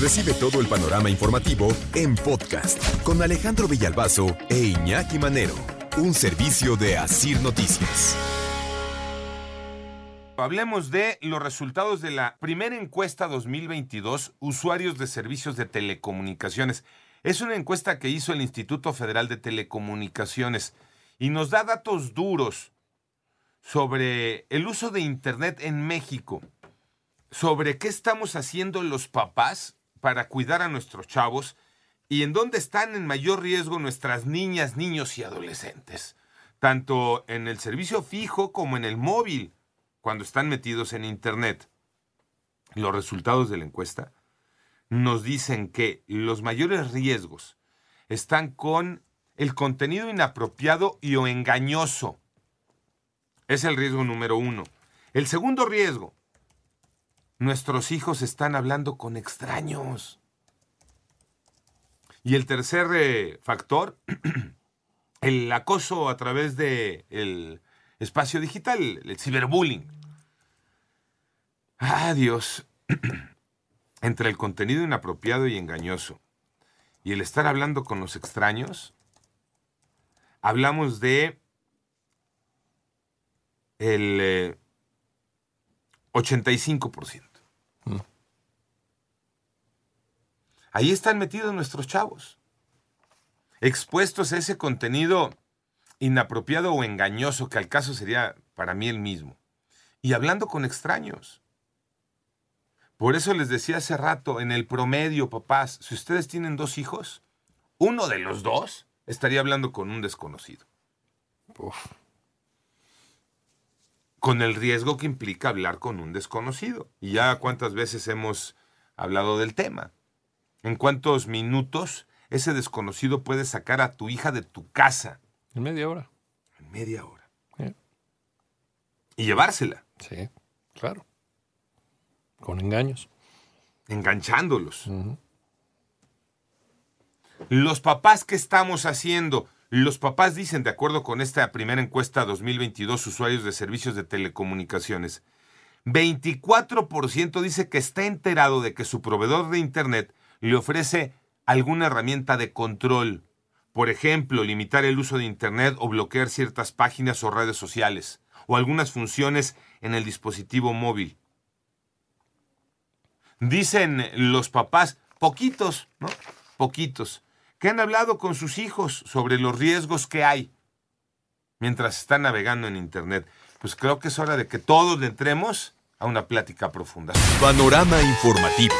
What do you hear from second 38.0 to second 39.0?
fijo como en el